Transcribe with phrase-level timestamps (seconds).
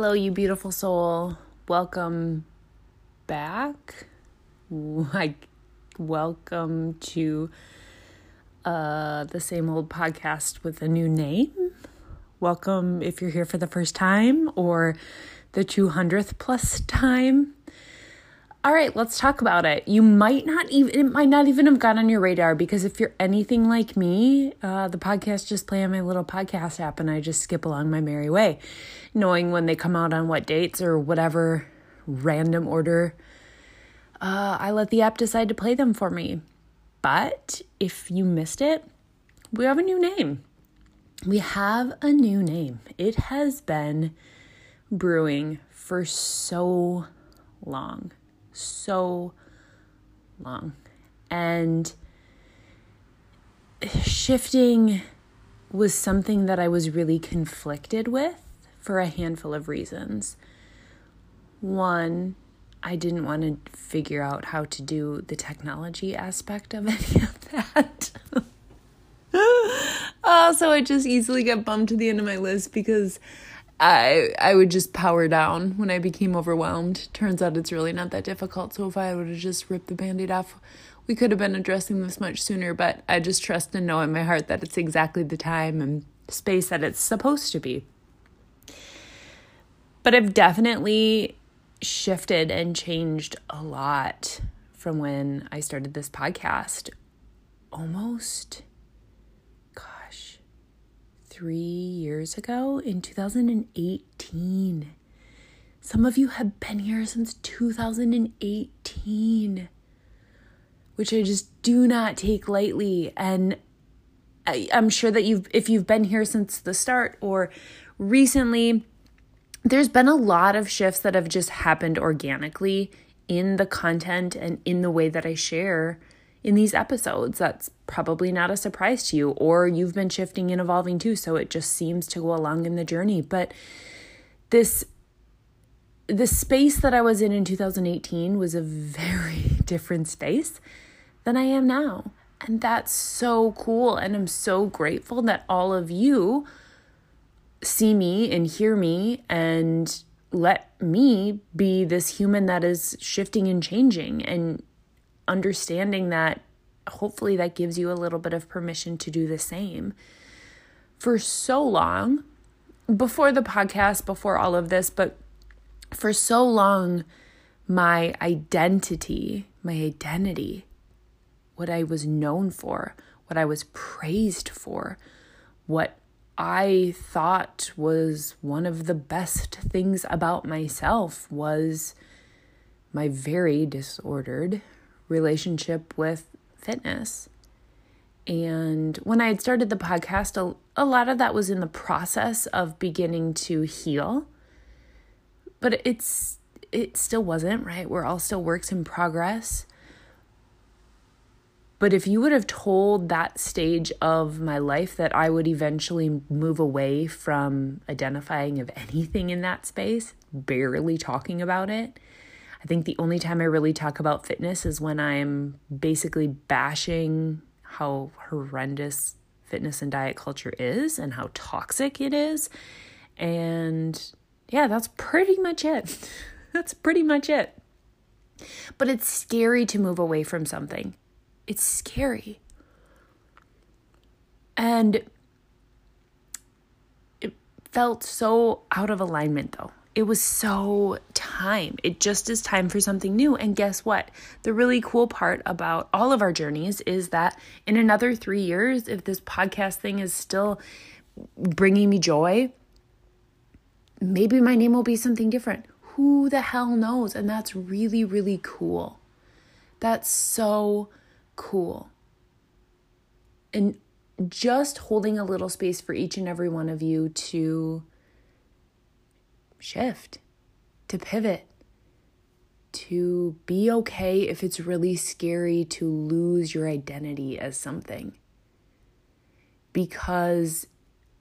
[0.00, 1.38] Hello, you beautiful soul.
[1.66, 2.44] Welcome
[3.26, 4.06] back.
[4.70, 5.48] Like,
[5.98, 7.50] welcome to
[8.64, 11.72] uh, the same old podcast with a new name.
[12.38, 14.94] Welcome if you're here for the first time or
[15.50, 17.54] the 200th plus time
[18.64, 19.86] all right, let's talk about it.
[19.86, 22.98] You might not even, it might not even have gotten on your radar because if
[22.98, 27.08] you're anything like me, uh, the podcast just play on my little podcast app and
[27.08, 28.58] I just skip along my merry way,
[29.14, 31.68] knowing when they come out on what dates or whatever
[32.06, 33.14] random order.
[34.20, 36.40] Uh, I let the app decide to play them for me.
[37.00, 38.84] But if you missed it,
[39.52, 40.42] we have a new name.
[41.24, 42.80] We have a new name.
[42.98, 44.14] It has been
[44.90, 47.06] brewing for so
[47.64, 48.10] long
[48.58, 49.32] so
[50.40, 50.72] long.
[51.30, 51.92] And
[54.02, 55.02] shifting
[55.70, 58.42] was something that I was really conflicted with
[58.78, 60.36] for a handful of reasons.
[61.60, 62.36] One,
[62.82, 67.40] I didn't want to figure out how to do the technology aspect of any of
[67.50, 68.10] that.
[69.34, 73.18] oh, so I just easily got bumped to the end of my list because
[73.80, 77.08] I I would just power down when I became overwhelmed.
[77.12, 78.74] Turns out it's really not that difficult.
[78.74, 80.56] So if I would have just ripped the band-aid off,
[81.06, 84.12] we could have been addressing this much sooner, but I just trust and know in
[84.12, 87.84] my heart that it's exactly the time and space that it's supposed to be.
[90.02, 91.36] But I've definitely
[91.80, 94.40] shifted and changed a lot
[94.72, 96.90] from when I started this podcast.
[97.72, 98.62] Almost
[101.38, 104.90] three years ago in 2018.
[105.80, 109.68] Some of you have been here since 2018,
[110.96, 113.12] which I just do not take lightly.
[113.16, 113.56] And
[114.48, 117.50] I, am sure that you've, if you've been here since the start or
[117.98, 118.84] recently,
[119.62, 122.90] there's been a lot of shifts that have just happened organically
[123.28, 126.00] in the content and in the way that I share
[126.44, 127.38] in these episodes.
[127.38, 131.36] That's probably not a surprise to you, or you've been shifting and evolving too, so
[131.36, 133.20] it just seems to go along in the journey.
[133.20, 133.52] But
[134.50, 134.84] this
[136.06, 140.60] the space that I was in in 2018 was a very different space
[141.24, 142.12] than I am now.
[142.40, 143.96] And that's so cool.
[143.96, 146.46] And I'm so grateful that all of you
[147.62, 153.62] see me and hear me and let me be this human that is shifting and
[153.62, 154.62] changing and
[155.28, 156.40] understanding that
[156.88, 159.92] hopefully that gives you a little bit of permission to do the same.
[160.98, 162.24] For so long,
[162.94, 165.16] before the podcast, before all of this, but
[165.92, 167.04] for so long,
[167.66, 170.64] my identity, my identity,
[171.56, 172.94] what I was known for,
[173.26, 174.98] what I was praised for,
[175.66, 175.98] what
[176.38, 181.94] I thought was one of the best things about myself was
[182.92, 184.62] my very disordered
[185.08, 187.28] relationship with fitness.
[188.26, 191.66] And when I had started the podcast, a, a lot of that was in the
[191.66, 194.26] process of beginning to heal.
[195.60, 196.38] But it's
[196.70, 197.88] it still wasn't, right?
[197.88, 199.66] We're all still works in progress.
[201.78, 206.20] But if you would have told that stage of my life that I would eventually
[206.28, 211.98] move away from identifying of anything in that space, barely talking about it,
[212.62, 217.42] I think the only time I really talk about fitness is when I'm basically bashing
[217.62, 222.50] how horrendous fitness and diet culture is and how toxic it is.
[223.16, 224.12] And
[224.48, 226.10] yeah, that's pretty much it.
[226.52, 227.54] that's pretty much it.
[228.76, 230.94] But it's scary to move away from something.
[231.46, 232.40] It's scary.
[234.56, 235.02] And
[237.20, 237.34] it
[237.70, 239.70] felt so out of alignment though.
[239.98, 241.74] It was so time.
[241.82, 243.34] It just is time for something new.
[243.34, 244.12] And guess what?
[244.44, 247.36] The really cool part about all of our journeys is that
[247.66, 250.60] in another three years, if this podcast thing is still
[251.36, 252.52] bringing me joy,
[254.00, 255.66] maybe my name will be something different.
[255.80, 257.16] Who the hell knows?
[257.16, 259.00] And that's really, really cool.
[259.80, 260.90] That's so
[261.34, 261.90] cool.
[263.52, 263.76] And
[264.28, 267.82] just holding a little space for each and every one of you to
[269.58, 270.18] shift,
[270.88, 271.46] to pivot,
[272.72, 278.14] to be okay if it's really scary to lose your identity as something.
[279.72, 280.66] Because,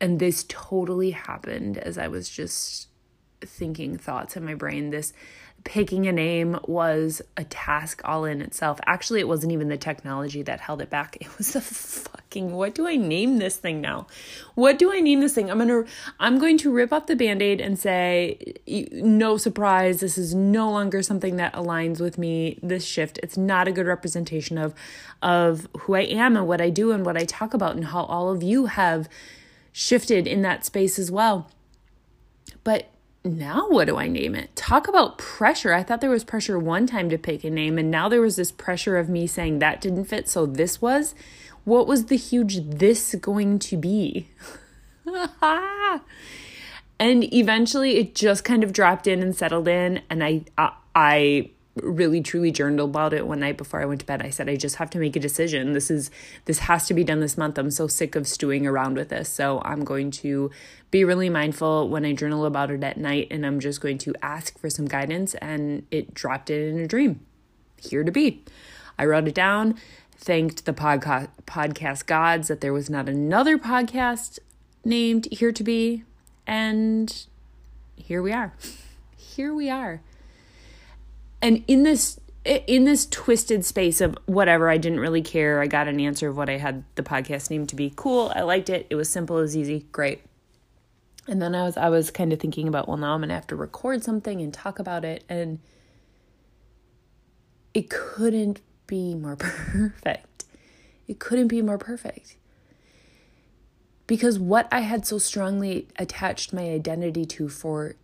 [0.00, 2.88] and this totally happened as I was just
[3.40, 4.90] thinking thoughts in my brain.
[4.90, 5.12] This
[5.64, 8.80] picking a name was a task all in itself.
[8.86, 11.16] Actually, it wasn't even the technology that held it back.
[11.22, 14.06] It was the fucking what do I name this thing now?
[14.54, 15.50] What do I name this thing?
[15.50, 15.86] I'm going to
[16.18, 18.54] I'm going to rip off the band-aid and say
[18.92, 22.58] no surprise, this is no longer something that aligns with me.
[22.62, 24.74] This shift, it's not a good representation of
[25.22, 28.04] of who I am and what I do and what I talk about and how
[28.04, 29.08] all of you have
[29.72, 31.50] shifted in that space as well.
[32.64, 32.88] But
[33.24, 34.54] now what do I name it?
[34.56, 35.72] Talk about pressure.
[35.72, 38.36] I thought there was pressure one time to pick a name, and now there was
[38.36, 41.14] this pressure of me saying that didn't fit, so this was.
[41.64, 44.28] What was the huge this going to be?
[46.98, 51.50] and eventually it just kind of dropped in and settled in, and I, I, I
[51.76, 54.22] really truly journaled about it one night before I went to bed.
[54.22, 55.72] I said I just have to make a decision.
[55.72, 56.10] This is
[56.44, 57.58] this has to be done this month.
[57.58, 59.28] I'm so sick of stewing around with this.
[59.28, 60.50] So I'm going to
[60.90, 64.14] be really mindful when I journal about it at night and I'm just going to
[64.22, 67.20] ask for some guidance and it dropped in in a dream.
[67.78, 68.44] Here to be.
[68.98, 69.76] I wrote it down,
[70.16, 74.38] thanked the podcast podcast gods that there was not another podcast
[74.84, 76.04] named Here to Be
[76.46, 77.26] and
[77.96, 78.52] here we are.
[79.16, 80.02] Here we are
[81.42, 85.60] and in this in this twisted space of whatever i didn't really care.
[85.60, 87.92] I got an answer of what i had the podcast name to be.
[87.94, 88.32] Cool.
[88.34, 88.86] I liked it.
[88.88, 89.38] It was simple.
[89.38, 89.86] It was easy.
[89.92, 90.22] Great.
[91.28, 93.46] And then i was i was kind of thinking about well now i'm gonna have
[93.48, 95.24] to record something and talk about it.
[95.28, 95.58] And
[97.74, 100.44] it couldn't be more perfect.
[101.08, 102.36] It couldn't be more perfect.
[104.08, 107.94] Because what i had so strongly attached my identity to for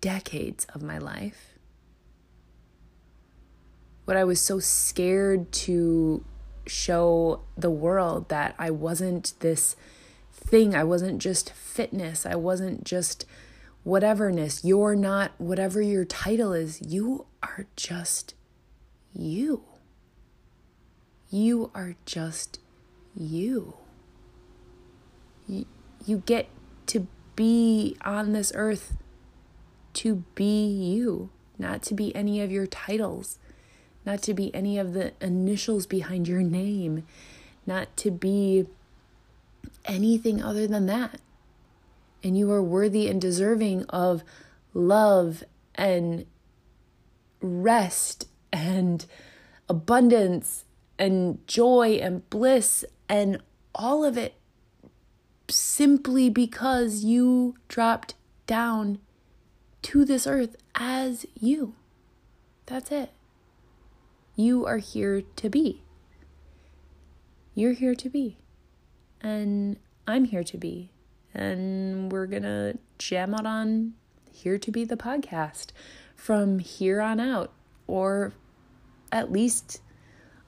[0.00, 1.55] decades of my life
[4.06, 6.24] what I was so scared to
[6.66, 9.76] show the world that I wasn't this
[10.32, 10.74] thing.
[10.74, 12.24] I wasn't just fitness.
[12.24, 13.26] I wasn't just
[13.84, 14.64] whateverness.
[14.64, 16.80] You're not whatever your title is.
[16.80, 18.34] You are just
[19.12, 19.64] you.
[21.28, 22.60] You are just
[23.16, 23.74] you.
[25.48, 25.66] You,
[26.04, 26.48] you get
[26.86, 28.96] to be on this earth
[29.94, 33.40] to be you, not to be any of your titles
[34.06, 37.04] not to be any of the initials behind your name,
[37.66, 38.66] not to be
[39.84, 41.20] anything other than that.
[42.22, 44.22] And you are worthy and deserving of
[44.72, 45.42] love
[45.74, 46.24] and
[47.40, 49.04] rest and
[49.68, 50.64] abundance
[50.98, 53.42] and joy and bliss and
[53.74, 54.34] all of it
[55.48, 58.14] simply because you dropped
[58.46, 58.98] down
[59.82, 61.74] to this earth as you.
[62.66, 63.10] That's it.
[64.38, 65.82] You are here to be.
[67.54, 68.36] You're here to be.
[69.22, 70.90] And I'm here to be.
[71.32, 73.94] And we're going to jam out on
[74.30, 75.68] Here to Be the podcast
[76.14, 77.50] from here on out,
[77.86, 78.34] or
[79.10, 79.80] at least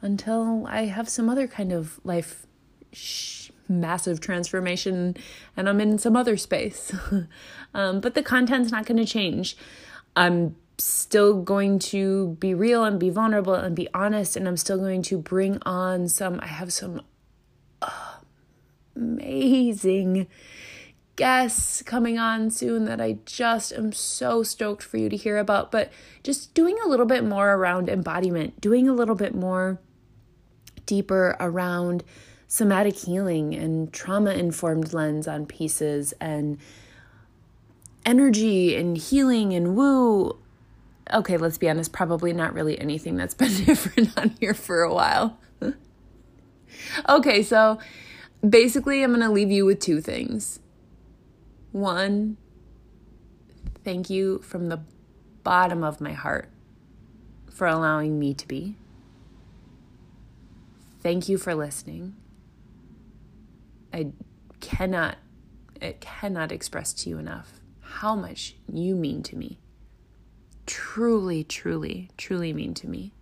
[0.02, 2.46] until I have some other kind of life
[2.92, 5.16] sh- massive transformation
[5.56, 6.94] and I'm in some other space.
[7.74, 9.56] um, but the content's not going to change.
[10.14, 14.78] I'm still going to be real and be vulnerable and be honest and I'm still
[14.78, 17.02] going to bring on some I have some
[18.96, 20.28] amazing
[21.16, 25.72] guests coming on soon that I just am so stoked for you to hear about.
[25.72, 25.90] But
[26.22, 29.80] just doing a little bit more around embodiment doing a little bit more
[30.86, 32.04] deeper around
[32.46, 36.56] somatic healing and trauma informed lens on pieces and
[38.06, 40.38] energy and healing and woo
[41.12, 44.92] okay, let's be honest, probably not really anything that's been different on here for a
[44.92, 45.38] while.
[47.08, 47.78] okay, so
[48.48, 50.60] basically, I'm going to leave you with two things.
[51.72, 52.36] One,
[53.84, 54.80] thank you from the
[55.42, 56.50] bottom of my heart
[57.50, 58.76] for allowing me to be.
[61.00, 62.16] Thank you for listening.
[63.92, 64.12] I
[64.60, 65.16] cannot
[65.80, 69.58] it cannot express to you enough how much you mean to me
[70.94, 73.12] truly, truly, truly mean to me.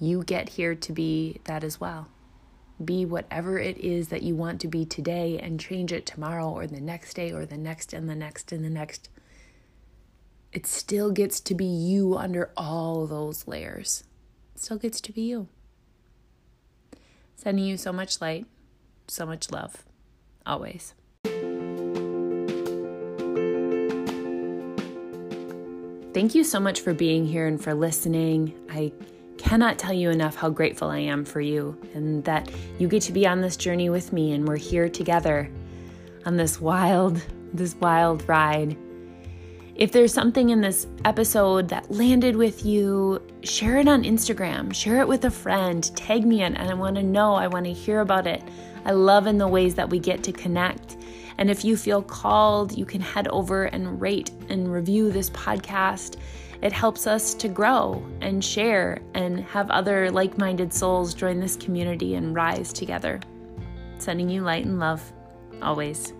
[0.00, 2.08] You get here to be that as well.
[2.84, 6.66] Be whatever it is that you want to be today and change it tomorrow or
[6.66, 9.08] the next day or the next and the next and the next.
[10.52, 14.02] It still gets to be you under all those layers.
[14.56, 15.46] It still gets to be you.
[17.36, 18.46] Sending you so much light,
[19.06, 19.84] so much love,
[20.44, 20.94] always.
[26.16, 28.54] Thank you so much for being here and for listening.
[28.70, 28.90] I
[29.36, 33.12] cannot tell you enough how grateful I am for you and that you get to
[33.12, 35.50] be on this journey with me and we're here together
[36.24, 38.78] on this wild, this wild ride.
[39.74, 45.02] If there's something in this episode that landed with you, share it on Instagram, share
[45.02, 47.74] it with a friend, tag me in, and I want to know, I want to
[47.74, 48.42] hear about it.
[48.86, 50.96] I love in the ways that we get to connect.
[51.38, 56.16] And if you feel called, you can head over and rate and review this podcast.
[56.62, 61.56] It helps us to grow and share and have other like minded souls join this
[61.56, 63.20] community and rise together.
[63.98, 65.12] Sending you light and love
[65.62, 66.12] always.